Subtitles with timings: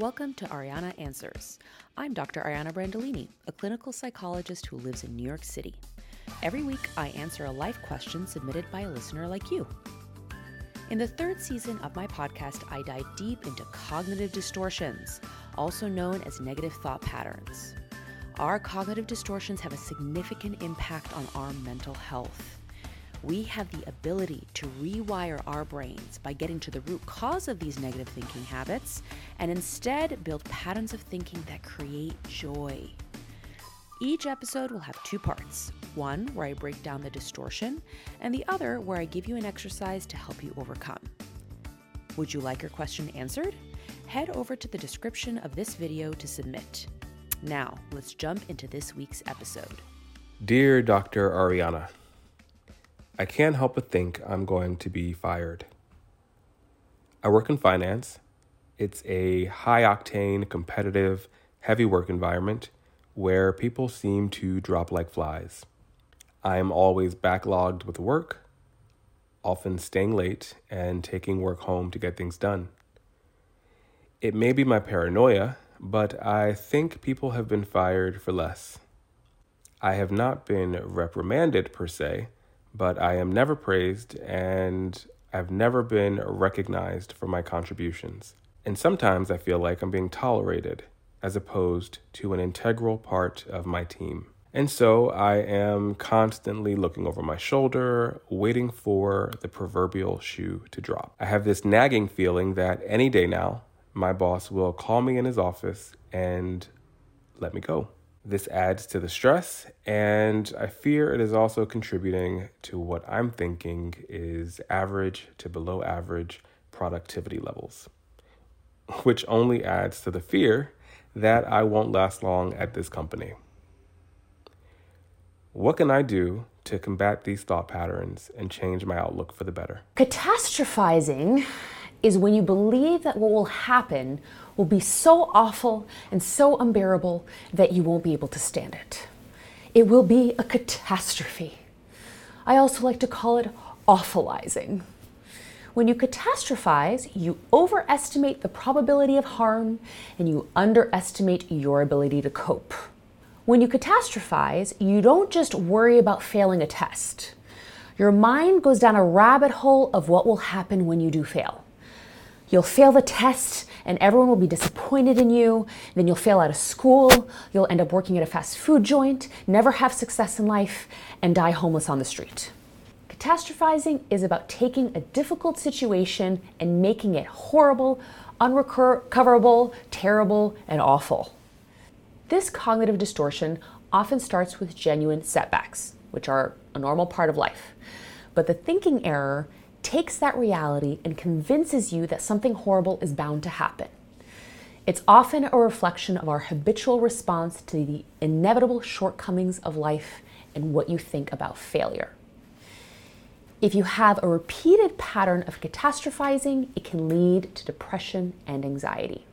[0.00, 1.60] Welcome to Ariana Answers.
[1.96, 2.40] I'm Dr.
[2.40, 5.72] Ariana Brandolini, a clinical psychologist who lives in New York City.
[6.42, 9.64] Every week, I answer a life question submitted by a listener like you.
[10.90, 15.20] In the third season of my podcast, I dive deep into cognitive distortions,
[15.56, 17.76] also known as negative thought patterns.
[18.40, 22.58] Our cognitive distortions have a significant impact on our mental health
[23.24, 27.58] we have the ability to rewire our brains by getting to the root cause of
[27.58, 29.02] these negative thinking habits
[29.38, 32.88] and instead build patterns of thinking that create joy.
[34.00, 37.80] Each episode will have two parts one where I break down the distortion,
[38.20, 40.98] and the other where I give you an exercise to help you overcome.
[42.16, 43.54] Would you like your question answered?
[44.06, 46.88] Head over to the description of this video to submit.
[47.42, 49.80] Now, let's jump into this week's episode.
[50.44, 51.30] Dear Dr.
[51.30, 51.88] Ariana,
[53.16, 55.66] I can't help but think I'm going to be fired.
[57.22, 58.18] I work in finance.
[58.76, 61.28] It's a high octane, competitive,
[61.60, 62.70] heavy work environment
[63.14, 65.64] where people seem to drop like flies.
[66.42, 68.44] I am always backlogged with work,
[69.44, 72.68] often staying late and taking work home to get things done.
[74.20, 78.80] It may be my paranoia, but I think people have been fired for less.
[79.80, 82.26] I have not been reprimanded per se
[82.74, 88.34] but I am never praised and I've never been recognized for my contributions.
[88.64, 90.84] And sometimes I feel like I'm being tolerated
[91.22, 94.26] as opposed to an integral part of my team.
[94.52, 100.80] And so I am constantly looking over my shoulder, waiting for the proverbial shoe to
[100.80, 101.16] drop.
[101.18, 105.24] I have this nagging feeling that any day now, my boss will call me in
[105.24, 106.68] his office and
[107.40, 107.88] let me go.
[108.26, 113.30] This adds to the stress, and I fear it is also contributing to what I'm
[113.30, 117.90] thinking is average to below average productivity levels,
[119.02, 120.72] which only adds to the fear
[121.14, 123.34] that I won't last long at this company.
[125.52, 129.52] What can I do to combat these thought patterns and change my outlook for the
[129.52, 129.82] better?
[129.96, 131.44] Catastrophizing
[132.02, 134.20] is when you believe that what will happen
[134.56, 139.08] will be so awful and so unbearable that you won't be able to stand it.
[139.74, 141.58] It will be a catastrophe.
[142.46, 143.50] I also like to call it
[143.88, 144.82] awfulizing.
[145.74, 149.80] When you catastrophize, you overestimate the probability of harm
[150.18, 152.72] and you underestimate your ability to cope.
[153.44, 157.34] When you catastrophize, you don't just worry about failing a test.
[157.98, 161.64] Your mind goes down a rabbit hole of what will happen when you do fail.
[162.48, 165.66] You'll fail the test and everyone will be disappointed in you.
[165.94, 167.28] Then you'll fail out of school.
[167.52, 170.88] You'll end up working at a fast food joint, never have success in life,
[171.22, 172.50] and die homeless on the street.
[173.08, 178.00] Catastrophizing is about taking a difficult situation and making it horrible,
[178.40, 181.34] unrecoverable, terrible, and awful.
[182.28, 183.58] This cognitive distortion
[183.92, 187.72] often starts with genuine setbacks, which are a normal part of life.
[188.34, 189.46] But the thinking error
[189.84, 193.88] takes that reality and convinces you that something horrible is bound to happen.
[194.86, 200.20] It's often a reflection of our habitual response to the inevitable shortcomings of life
[200.54, 202.10] and what you think about failure.
[203.60, 209.24] If you have a repeated pattern of catastrophizing, it can lead to depression and anxiety.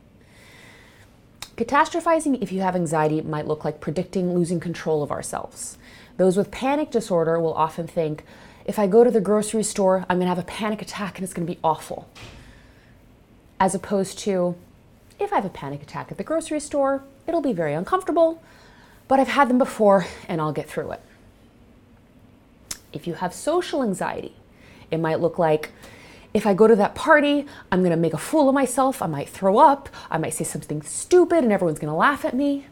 [1.58, 5.78] Catastrophizing, if you have anxiety, might look like predicting losing control of ourselves.
[6.16, 8.24] Those with panic disorder will often think,
[8.72, 11.26] if I go to the grocery store, I'm going to have a panic attack and
[11.26, 12.10] it's going to be awful.
[13.60, 14.56] As opposed to,
[15.20, 18.42] if I have a panic attack at the grocery store, it'll be very uncomfortable,
[19.10, 21.02] but I've had them before and I'll get through it.
[22.94, 24.36] If you have social anxiety,
[24.90, 25.72] it might look like
[26.34, 29.02] if I go to that party, I'm going to make a fool of myself.
[29.02, 29.90] I might throw up.
[30.10, 32.68] I might say something stupid and everyone's going to laugh at me.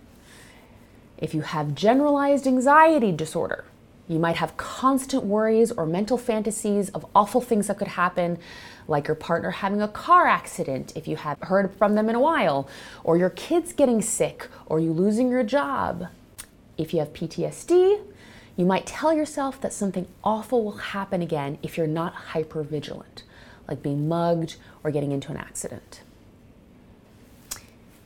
[1.18, 3.66] If you have generalized anxiety disorder,
[4.10, 8.40] you might have constant worries or mental fantasies of awful things that could happen,
[8.88, 12.20] like your partner having a car accident if you haven't heard from them in a
[12.20, 12.68] while,
[13.04, 16.08] or your kids getting sick, or you losing your job.
[16.76, 18.02] If you have PTSD,
[18.58, 23.22] you might tell yourself that something awful will happen again if you're not hyper vigilant,
[23.68, 26.02] like being mugged or getting into an accident.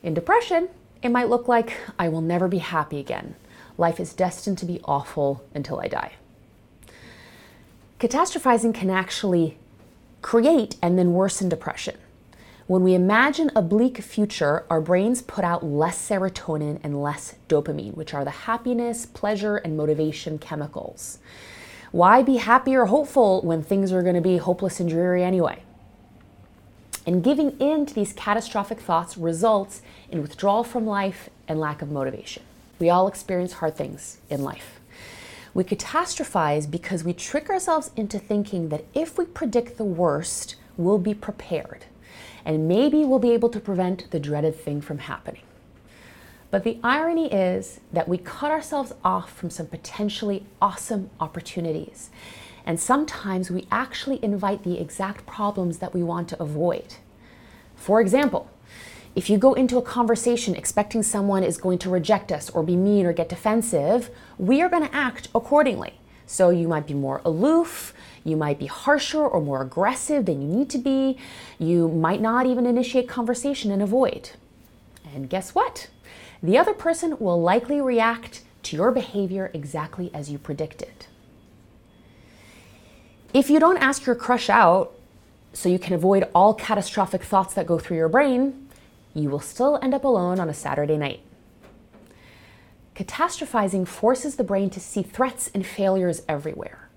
[0.02, 0.68] In depression,
[1.02, 3.36] it might look like I will never be happy again
[3.76, 6.12] life is destined to be awful until I die.
[7.98, 9.56] Catastrophizing can actually
[10.22, 11.96] create and then worsen depression.
[12.66, 17.94] When we imagine a bleak future, our brains put out less serotonin and less dopamine,
[17.94, 21.18] which are the happiness, pleasure, and motivation chemicals.
[21.92, 25.62] Why be happy or hopeful when things are going to be hopeless and dreary anyway?
[27.06, 31.90] And giving in to these catastrophic thoughts results in withdrawal from life and lack of
[31.90, 32.42] motivation.
[32.78, 34.80] We all experience hard things in life.
[35.54, 40.98] We catastrophize because we trick ourselves into thinking that if we predict the worst, we'll
[40.98, 41.84] be prepared.
[42.44, 45.42] And maybe we'll be able to prevent the dreaded thing from happening.
[46.50, 52.10] But the irony is that we cut ourselves off from some potentially awesome opportunities.
[52.66, 56.94] And sometimes we actually invite the exact problems that we want to avoid.
[57.76, 58.48] For example,
[59.14, 62.76] if you go into a conversation expecting someone is going to reject us or be
[62.76, 65.94] mean or get defensive, we are going to act accordingly.
[66.26, 67.94] So you might be more aloof,
[68.24, 71.18] you might be harsher or more aggressive than you need to be,
[71.58, 74.30] you might not even initiate conversation and avoid.
[75.14, 75.88] And guess what?
[76.42, 81.06] The other person will likely react to your behavior exactly as you predicted.
[83.32, 84.92] If you don't ask your crush out
[85.52, 88.63] so you can avoid all catastrophic thoughts that go through your brain,
[89.14, 91.20] you will still end up alone on a Saturday night.
[92.94, 96.88] Catastrophizing forces the brain to see threats and failures everywhere.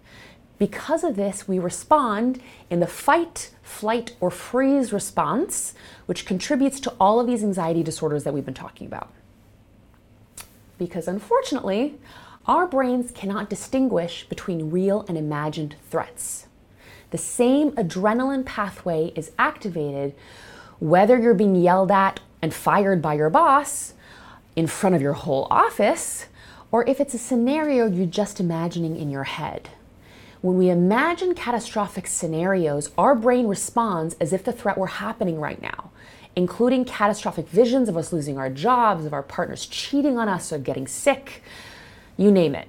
[0.60, 5.75] Because of this, we respond in the fight, flight, or freeze response,
[6.08, 9.12] which contributes to all of these anxiety disorders that we've been talking about.
[10.80, 12.00] Because unfortunately,
[12.48, 16.48] our brains cannot distinguish between real and imagined threats.
[17.12, 20.16] The same adrenaline pathway is activated
[20.79, 23.94] whether you're being yelled at and fired by your boss
[24.56, 26.25] in front of your whole office,
[26.71, 29.69] or if it's a scenario you're just imagining in your head.
[30.41, 35.62] When we imagine catastrophic scenarios, our brain responds as if the threat were happening right
[35.62, 35.91] now,
[36.35, 40.59] including catastrophic visions of us losing our jobs, of our partners cheating on us or
[40.59, 41.41] getting sick,
[42.18, 42.68] you name it.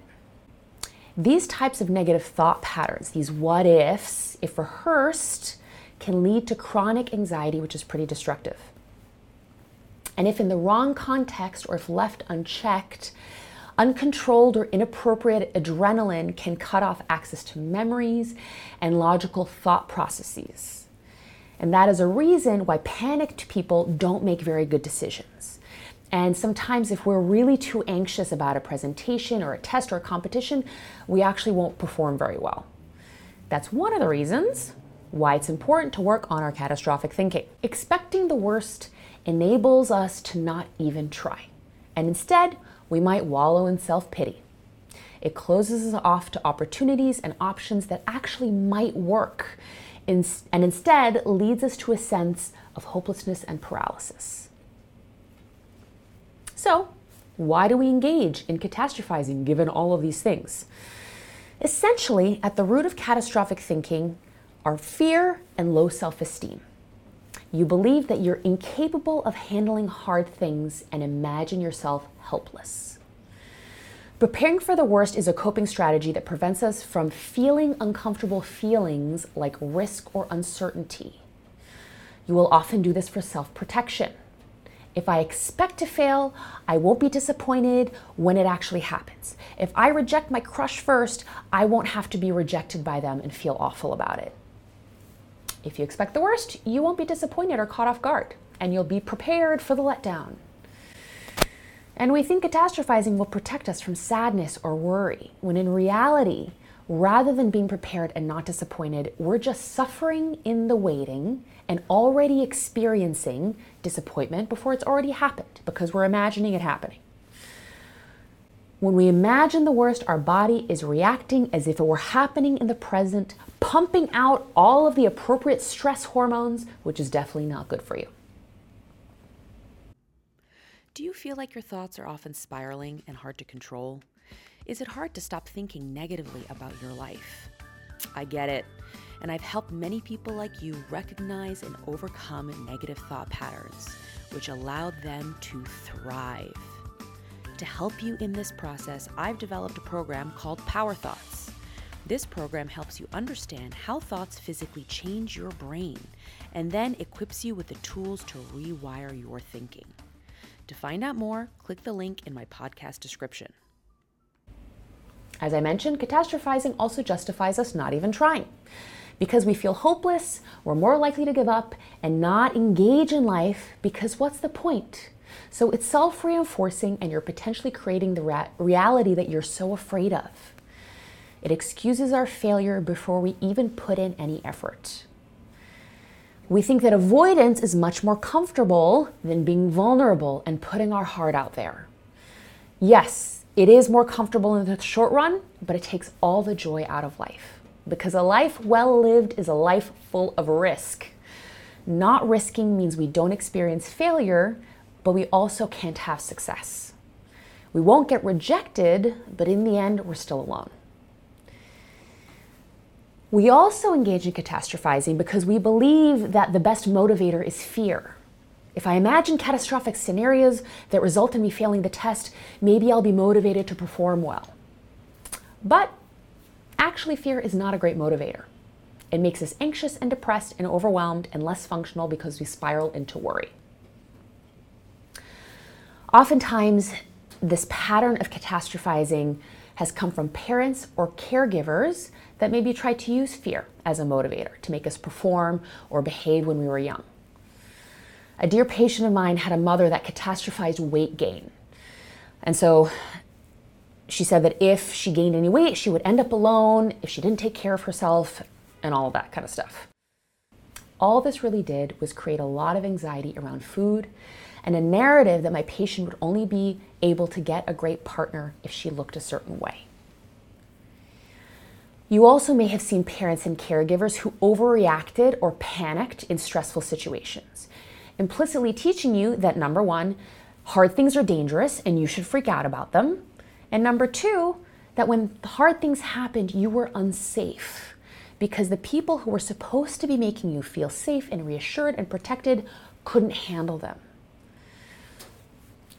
[1.16, 5.56] These types of negative thought patterns, these what ifs, if rehearsed,
[5.99, 8.59] can lead to chronic anxiety, which is pretty destructive.
[10.17, 13.12] And if in the wrong context or if left unchecked,
[13.79, 18.35] uncontrolled or inappropriate adrenaline can cut off access to memories
[18.81, 20.89] and logical thought processes.
[21.61, 25.61] And that is a reason why panicked people don't make very good decisions.
[26.11, 30.01] And sometimes, if we're really too anxious about a presentation or a test or a
[30.01, 30.65] competition,
[31.06, 32.67] we actually won't perform very well.
[33.51, 34.73] That's one of the reasons
[35.10, 37.46] why it's important to work on our catastrophic thinking.
[37.62, 38.90] Expecting the worst
[39.25, 41.46] enables us to not even try.
[41.94, 42.56] And instead,
[42.88, 44.43] we might wallow in self pity.
[45.20, 49.58] It closes us off to opportunities and options that actually might work,
[50.06, 54.49] and instead leads us to a sense of hopelessness and paralysis.
[56.55, 56.88] So,
[57.37, 60.66] why do we engage in catastrophizing given all of these things?
[61.60, 64.16] Essentially, at the root of catastrophic thinking
[64.69, 66.61] are fear and low self esteem.
[67.50, 72.99] You believe that you're incapable of handling hard things and imagine yourself helpless.
[74.19, 79.25] Preparing for the worst is a coping strategy that prevents us from feeling uncomfortable feelings
[79.35, 81.23] like risk or uncertainty.
[82.26, 84.12] You will often do this for self protection.
[84.94, 86.35] If I expect to fail,
[86.67, 89.35] I won't be disappointed when it actually happens.
[89.59, 93.32] If I reject my crush first, I won't have to be rejected by them and
[93.32, 94.35] feel awful about it.
[95.64, 98.84] If you expect the worst, you won't be disappointed or caught off guard, and you'll
[98.84, 100.37] be prepared for the letdown.
[101.96, 106.53] And we think catastrophizing will protect us from sadness or worry, when in reality,
[106.88, 112.43] rather than being prepared and not disappointed, we're just suffering in the waiting and already
[112.43, 116.98] experiencing disappointment before it's already happened because we're imagining it happening.
[118.81, 122.69] When we imagine the worst, our body is reacting as if it were happening in
[122.69, 127.82] the present, pumping out all of the appropriate stress hormones, which is definitely not good
[127.82, 128.06] for you.
[130.94, 134.01] Do you feel like your thoughts are often spiraling and hard to control?
[134.67, 137.49] Is it hard to stop thinking negatively about your life?
[138.15, 138.65] I get it.
[139.23, 143.97] And I've helped many people like you recognize and overcome negative thought patterns,
[144.31, 146.55] which allowed them to thrive.
[147.58, 151.50] To help you in this process, I've developed a program called Power Thoughts.
[152.06, 155.98] This program helps you understand how thoughts physically change your brain
[156.55, 159.86] and then equips you with the tools to rewire your thinking.
[160.69, 163.53] To find out more, click the link in my podcast description.
[165.41, 168.46] As I mentioned, catastrophizing also justifies us not even trying.
[169.19, 171.74] Because we feel hopeless, we're more likely to give up
[172.05, 175.10] and not engage in life because what's the point?
[175.51, 180.13] So it's self reinforcing and you're potentially creating the ra- reality that you're so afraid
[180.13, 180.31] of.
[181.43, 185.05] It excuses our failure before we even put in any effort.
[186.49, 191.35] We think that avoidance is much more comfortable than being vulnerable and putting our heart
[191.35, 191.87] out there.
[192.81, 196.87] Yes, it is more comfortable in the short run, but it takes all the joy
[196.89, 197.59] out of life.
[197.87, 201.09] Because a life well lived is a life full of risk.
[201.87, 204.59] Not risking means we don't experience failure,
[205.08, 206.93] but we also can't have success.
[207.72, 210.69] We won't get rejected, but in the end, we're still alone.
[213.31, 218.17] We also engage in catastrophizing because we believe that the best motivator is fear.
[218.74, 223.10] If I imagine catastrophic scenarios that result in me failing the test, maybe I'll be
[223.10, 224.53] motivated to perform well.
[225.65, 225.91] But
[226.79, 228.43] actually, fear is not a great motivator.
[229.10, 233.17] It makes us anxious and depressed and overwhelmed and less functional because we spiral into
[233.17, 233.53] worry.
[236.12, 236.94] Oftentimes,
[237.43, 239.38] this pattern of catastrophizing
[239.74, 244.58] has come from parents or caregivers that maybe tried to use fear as a motivator
[244.62, 245.60] to make us perform
[245.91, 247.03] or behave when we were young.
[248.38, 251.50] A dear patient of mine had a mother that catastrophized weight gain.
[252.43, 252.91] And so
[254.08, 257.20] she said that if she gained any weight, she would end up alone if she
[257.20, 258.43] didn't take care of herself
[258.82, 259.88] and all that kind of stuff.
[260.98, 264.08] All this really did was create a lot of anxiety around food
[264.69, 268.53] and a narrative that my patient would only be able to get a great partner
[268.63, 269.87] if she looked a certain way.
[272.10, 277.69] You also may have seen parents and caregivers who overreacted or panicked in stressful situations,
[278.19, 280.17] implicitly teaching you that number one,
[280.65, 283.22] hard things are dangerous and you should freak out about them.
[283.72, 284.58] And number two,
[284.96, 287.94] that when hard things happened, you were unsafe
[288.39, 292.10] because the people who were supposed to be making you feel safe and reassured and
[292.10, 292.67] protected
[293.06, 293.98] couldn't handle them.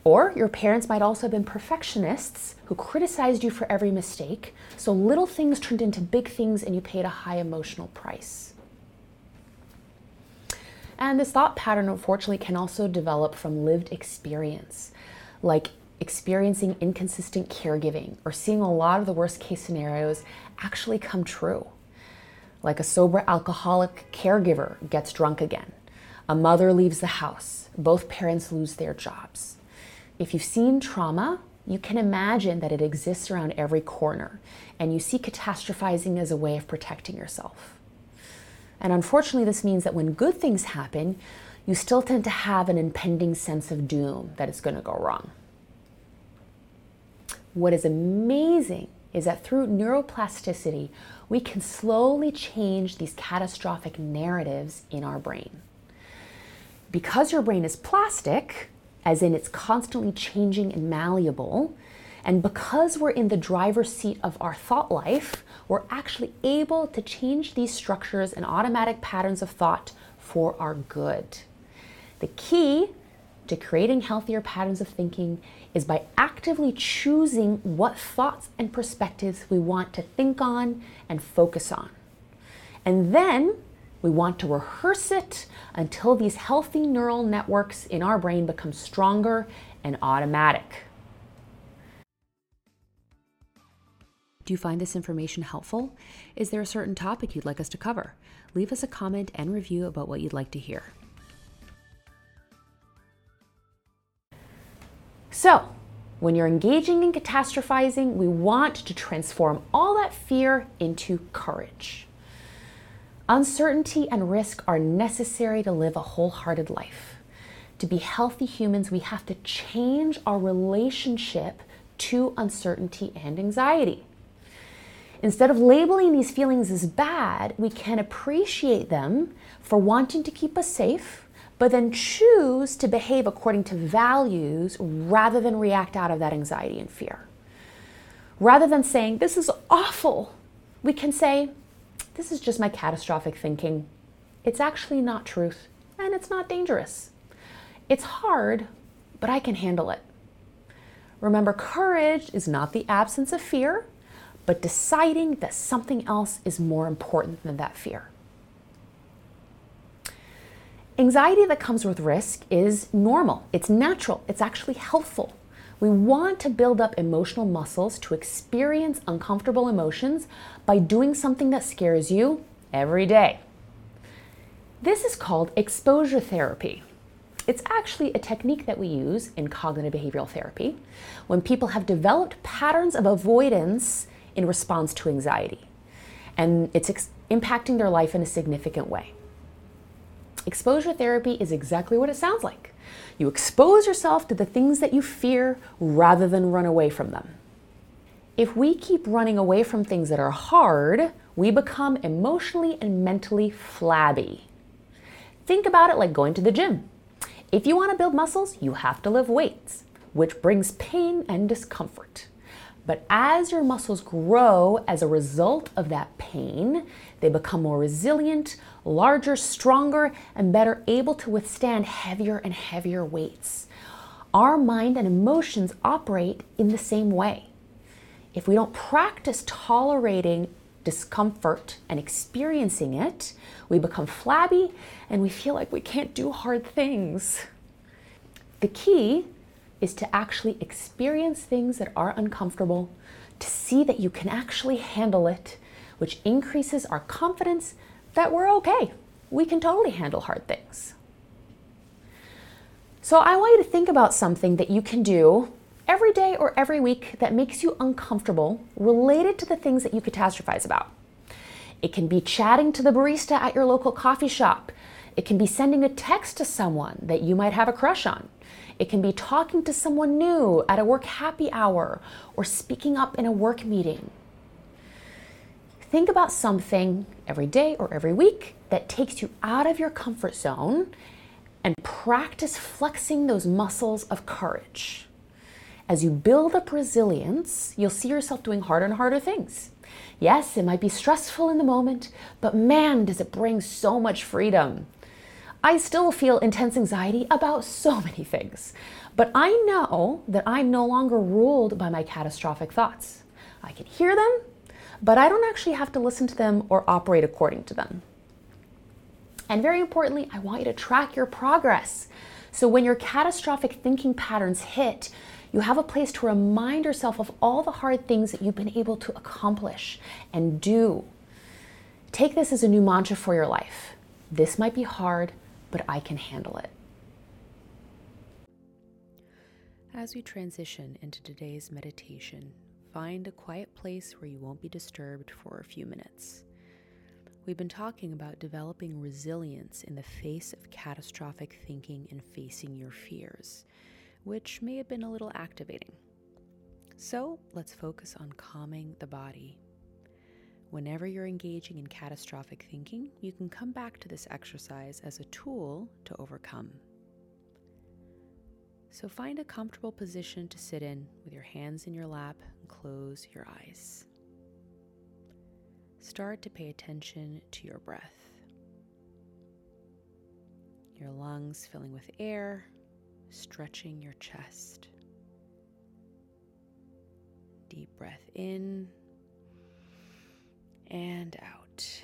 [0.09, 4.91] Or your parents might also have been perfectionists who criticized you for every mistake, so
[4.91, 8.55] little things turned into big things and you paid a high emotional price.
[10.97, 14.91] And this thought pattern, unfortunately, can also develop from lived experience,
[15.43, 20.23] like experiencing inconsistent caregiving or seeing a lot of the worst case scenarios
[20.57, 21.67] actually come true.
[22.63, 25.71] Like a sober alcoholic caregiver gets drunk again,
[26.27, 29.57] a mother leaves the house, both parents lose their jobs.
[30.19, 34.39] If you've seen trauma, you can imagine that it exists around every corner,
[34.77, 37.79] and you see catastrophizing as a way of protecting yourself.
[38.81, 41.17] And unfortunately, this means that when good things happen,
[41.65, 44.93] you still tend to have an impending sense of doom that it's going to go
[44.93, 45.31] wrong.
[47.53, 50.89] What is amazing is that through neuroplasticity,
[51.29, 55.61] we can slowly change these catastrophic narratives in our brain.
[56.91, 58.69] Because your brain is plastic,
[59.05, 61.75] as in it's constantly changing and malleable.
[62.23, 67.01] And because we're in the driver's seat of our thought life, we're actually able to
[67.01, 71.39] change these structures and automatic patterns of thought for our good.
[72.19, 72.87] The key
[73.47, 75.41] to creating healthier patterns of thinking
[75.73, 81.71] is by actively choosing what thoughts and perspectives we want to think on and focus
[81.71, 81.89] on.
[82.85, 83.55] And then
[84.01, 89.47] we want to rehearse it until these healthy neural networks in our brain become stronger
[89.83, 90.83] and automatic.
[94.45, 95.95] Do you find this information helpful?
[96.35, 98.13] Is there a certain topic you'd like us to cover?
[98.55, 100.85] Leave us a comment and review about what you'd like to hear.
[105.29, 105.69] So,
[106.19, 112.08] when you're engaging in catastrophizing, we want to transform all that fear into courage.
[113.31, 117.17] Uncertainty and risk are necessary to live a wholehearted life.
[117.77, 121.61] To be healthy humans, we have to change our relationship
[121.99, 124.03] to uncertainty and anxiety.
[125.21, 130.57] Instead of labeling these feelings as bad, we can appreciate them for wanting to keep
[130.57, 131.27] us safe,
[131.59, 136.79] but then choose to behave according to values rather than react out of that anxiety
[136.79, 137.27] and fear.
[138.39, 140.33] Rather than saying, This is awful,
[140.81, 141.49] we can say,
[142.19, 143.87] this is just my catastrophic thinking.
[144.43, 147.11] It's actually not truth, and it's not dangerous.
[147.87, 148.67] It's hard,
[149.21, 150.01] but I can handle it.
[151.21, 153.85] Remember, courage is not the absence of fear,
[154.45, 158.09] but deciding that something else is more important than that fear.
[160.97, 165.33] Anxiety that comes with risk is normal, it's natural, it's actually helpful.
[165.79, 170.27] We want to build up emotional muscles to experience uncomfortable emotions
[170.65, 172.43] by doing something that scares you
[172.73, 173.39] every day.
[174.81, 176.83] This is called exposure therapy.
[177.47, 180.77] It's actually a technique that we use in cognitive behavioral therapy
[181.27, 185.61] when people have developed patterns of avoidance in response to anxiety,
[186.37, 189.13] and it's ex- impacting their life in a significant way.
[190.45, 192.73] Exposure therapy is exactly what it sounds like.
[193.19, 197.35] You expose yourself to the things that you fear rather than run away from them.
[198.37, 203.51] If we keep running away from things that are hard, we become emotionally and mentally
[203.51, 204.45] flabby.
[205.45, 206.89] Think about it like going to the gym.
[207.51, 209.83] If you want to build muscles, you have to lift weights,
[210.13, 212.27] which brings pain and discomfort.
[212.89, 216.87] But as your muscles grow as a result of that pain,
[217.19, 223.67] they become more resilient, larger, stronger, and better able to withstand heavier and heavier weights.
[224.33, 227.49] Our mind and emotions operate in the same way.
[228.33, 230.47] If we don't practice tolerating
[230.83, 233.33] discomfort and experiencing it,
[233.69, 234.73] we become flabby
[235.11, 237.45] and we feel like we can't do hard things.
[238.61, 239.27] The key
[239.81, 242.89] is to actually experience things that are uncomfortable,
[243.39, 245.57] to see that you can actually handle it,
[245.97, 247.75] which increases our confidence
[248.13, 248.91] that we're okay.
[249.29, 250.93] We can totally handle hard things.
[253.01, 255.51] So, I want you to think about something that you can do
[255.87, 260.01] every day or every week that makes you uncomfortable related to the things that you
[260.01, 260.91] catastrophize about.
[261.81, 264.71] It can be chatting to the barista at your local coffee shop.
[265.15, 268.29] It can be sending a text to someone that you might have a crush on.
[268.79, 272.01] It can be talking to someone new at a work happy hour
[272.35, 274.09] or speaking up in a work meeting.
[275.81, 280.33] Think about something every day or every week that takes you out of your comfort
[280.33, 280.91] zone
[281.63, 285.07] and practice flexing those muscles of courage.
[285.89, 289.71] As you build up resilience, you'll see yourself doing harder and harder things.
[290.19, 294.23] Yes, it might be stressful in the moment, but man, does it bring so much
[294.23, 294.85] freedom.
[295.61, 298.73] I still feel intense anxiety about so many things,
[299.17, 303.23] but I know that I'm no longer ruled by my catastrophic thoughts.
[303.61, 304.39] I can hear them,
[305.01, 308.03] but I don't actually have to listen to them or operate according to them.
[309.49, 312.07] And very importantly, I want you to track your progress.
[312.53, 315.09] So when your catastrophic thinking patterns hit,
[315.51, 318.77] you have a place to remind yourself of all the hard things that you've been
[318.77, 319.99] able to accomplish
[320.31, 321.03] and do.
[322.13, 323.95] Take this as a new mantra for your life.
[324.31, 325.33] This might be hard,
[325.71, 326.69] but I can handle it.
[329.93, 332.53] As we transition into today's meditation,
[332.93, 336.43] find a quiet place where you won't be disturbed for a few minutes.
[337.45, 342.91] We've been talking about developing resilience in the face of catastrophic thinking and facing your
[342.91, 343.65] fears,
[344.23, 345.93] which may have been a little activating.
[346.95, 349.57] So let's focus on calming the body
[350.71, 355.25] Whenever you're engaging in catastrophic thinking, you can come back to this exercise as a
[355.25, 356.69] tool to overcome.
[358.91, 362.69] So find a comfortable position to sit in with your hands in your lap and
[362.69, 364.05] close your eyes.
[366.01, 368.29] Start to pay attention to your breath.
[370.99, 372.65] Your lungs filling with air,
[373.29, 374.87] stretching your chest.
[377.69, 378.87] Deep breath in
[380.89, 382.01] and out.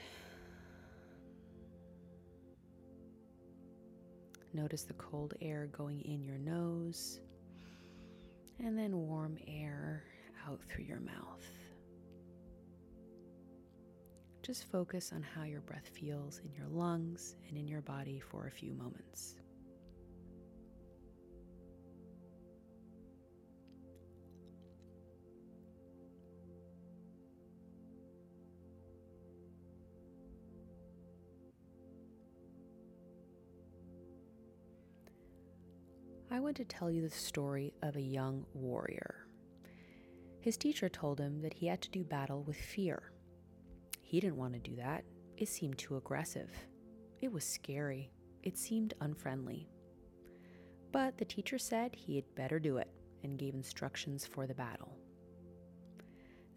[4.54, 7.20] Notice the cold air going in your nose
[8.60, 10.04] and then warm air
[10.48, 11.44] out through your mouth.
[14.42, 18.48] Just focus on how your breath feels in your lungs and in your body for
[18.48, 19.36] a few moments.
[36.56, 39.28] To tell you the story of a young warrior.
[40.40, 43.12] His teacher told him that he had to do battle with fear.
[44.02, 45.04] He didn't want to do that.
[45.36, 46.50] It seemed too aggressive.
[47.20, 48.10] It was scary.
[48.42, 49.68] It seemed unfriendly.
[50.94, 52.90] But the teacher said he had better do it
[53.22, 54.98] and gave instructions for the battle.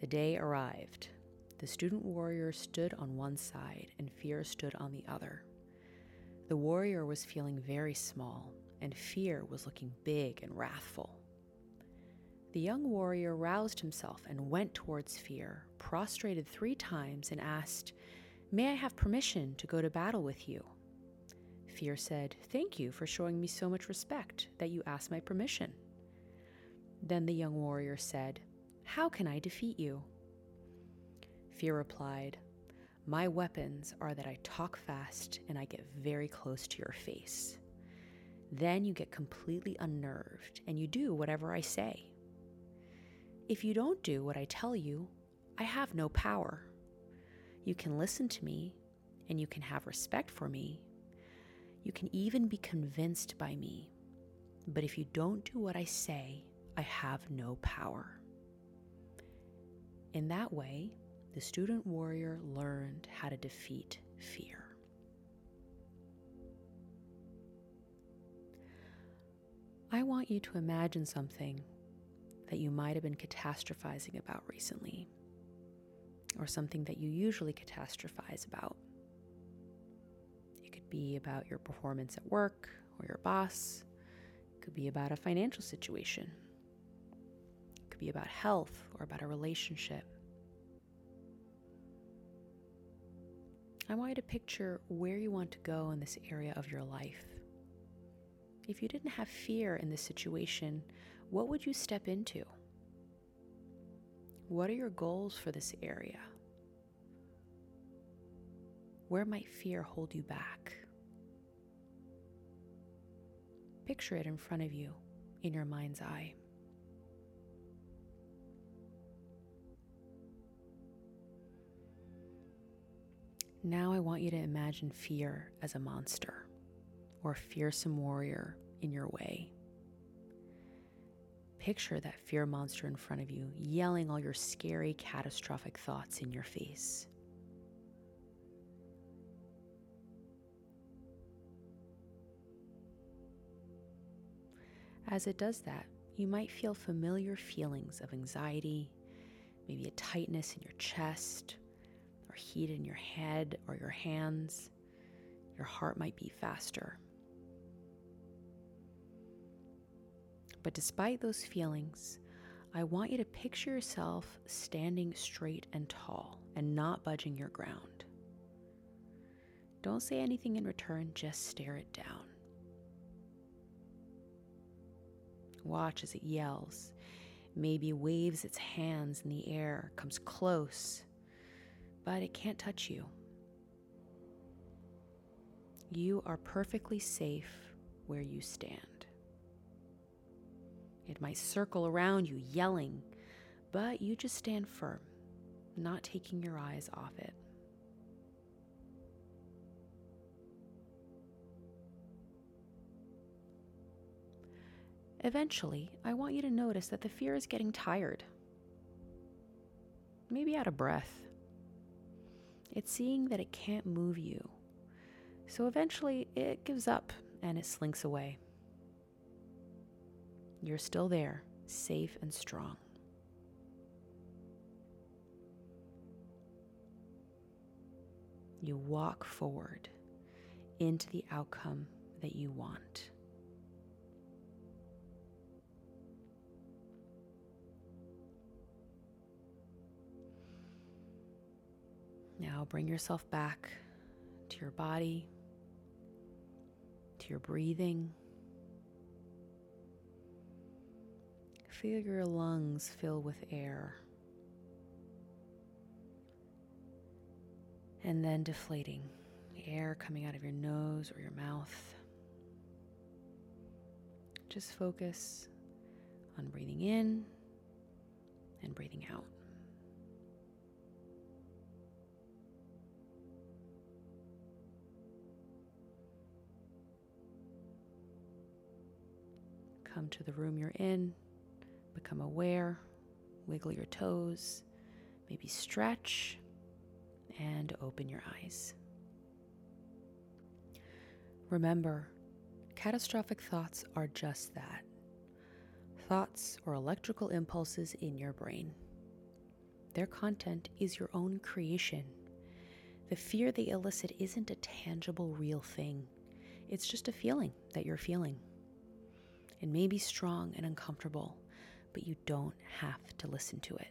[0.01, 1.09] The day arrived.
[1.59, 5.43] The student warrior stood on one side and fear stood on the other.
[6.49, 11.19] The warrior was feeling very small and fear was looking big and wrathful.
[12.53, 17.93] The young warrior roused himself and went towards fear, prostrated three times, and asked,
[18.51, 20.65] May I have permission to go to battle with you?
[21.75, 25.73] Fear said, Thank you for showing me so much respect that you asked my permission.
[27.03, 28.41] Then the young warrior said,
[28.85, 30.03] How can I defeat you?
[31.57, 32.39] Fear replied,
[33.07, 37.58] My weapons are that I talk fast and I get very close to your face.
[38.53, 42.11] Then you get completely unnerved and you do whatever I say.
[43.49, 45.09] If you don't do what I tell you,
[45.59, 46.65] I have no power.
[47.65, 48.75] You can listen to me
[49.29, 50.81] and you can have respect for me.
[51.85, 53.91] You can even be convinced by me.
[54.67, 56.45] But if you don't do what I say,
[56.77, 58.21] I have no power.
[60.13, 60.93] In that way,
[61.35, 64.68] the student warrior learned how to defeat fear.
[69.91, 71.63] I want you to imagine something
[72.51, 75.09] that you might have been catastrophizing about recently,
[76.39, 78.77] or something that you usually catastrophize about.
[80.63, 83.83] It could be about your performance at work or your boss,
[84.55, 86.31] it could be about a financial situation,
[87.77, 90.05] it could be about health or about a relationship.
[93.89, 96.83] I want you to picture where you want to go in this area of your
[96.83, 97.38] life.
[98.69, 100.83] If you didn't have fear in this situation,
[101.31, 102.45] what would you step into?
[104.49, 106.19] What are your goals for this area?
[109.09, 110.77] Where might fear hold you back?
[113.87, 114.93] Picture it in front of you
[115.43, 116.35] in your mind's eye.
[123.65, 126.48] Now I want you to imagine fear as a monster
[127.29, 129.51] or fearsome warrior in your way.
[131.59, 136.33] Picture that fear monster in front of you, yelling all your scary, catastrophic thoughts in
[136.33, 137.07] your face.
[145.09, 145.85] As it does that,
[146.17, 148.91] you might feel familiar feelings of anxiety,
[149.69, 151.57] maybe a tightness in your chest,
[152.31, 154.71] or heat in your head or your hands.
[155.59, 156.99] Your heart might beat faster.
[160.69, 162.19] But despite those feelings,
[162.75, 168.05] I want you to picture yourself standing straight and tall and not budging your ground.
[169.81, 172.21] Don't say anything in return, just stare it down.
[175.65, 176.93] Watch as it yells,
[177.57, 181.03] maybe waves its hands in the air, comes close,
[182.05, 183.07] but it can't touch you.
[185.91, 187.73] You are perfectly safe
[188.07, 188.98] where you stand.
[191.09, 193.03] It might circle around you, yelling,
[193.73, 195.01] but you just stand firm,
[195.77, 197.33] not taking your eyes off it.
[205.25, 208.23] Eventually, I want you to notice that the fear is getting tired,
[210.31, 211.11] maybe out of breath.
[212.71, 214.49] It's seeing that it can't move you.
[215.49, 218.39] So eventually, it gives up and it slinks away.
[220.61, 222.77] You're still there, safe and strong.
[228.61, 229.89] You walk forward
[230.81, 231.87] into the outcome
[232.23, 233.11] that you want.
[242.41, 243.71] Now bring yourself back
[244.49, 245.29] to your body,
[247.21, 248.13] to your breathing.
[251.81, 253.95] Feel your lungs fill with air.
[258.03, 259.09] And then deflating,
[259.65, 261.73] air coming out of your nose or your mouth.
[264.49, 265.47] Just focus
[266.37, 267.25] on breathing in
[268.65, 269.25] and breathing out.
[279.85, 281.15] Come to the room you're in,
[281.99, 282.79] become aware,
[283.47, 284.63] wiggle your toes,
[285.29, 286.39] maybe stretch,
[287.41, 288.75] and open your eyes.
[291.51, 292.09] Remember,
[292.77, 294.83] catastrophic thoughts are just that
[296.09, 298.73] thoughts or electrical impulses in your brain.
[299.93, 302.05] Their content is your own creation.
[303.11, 306.07] The fear they elicit isn't a tangible, real thing,
[306.71, 308.39] it's just a feeling that you're feeling.
[309.61, 311.37] It may be strong and uncomfortable,
[311.99, 313.89] but you don't have to listen to it.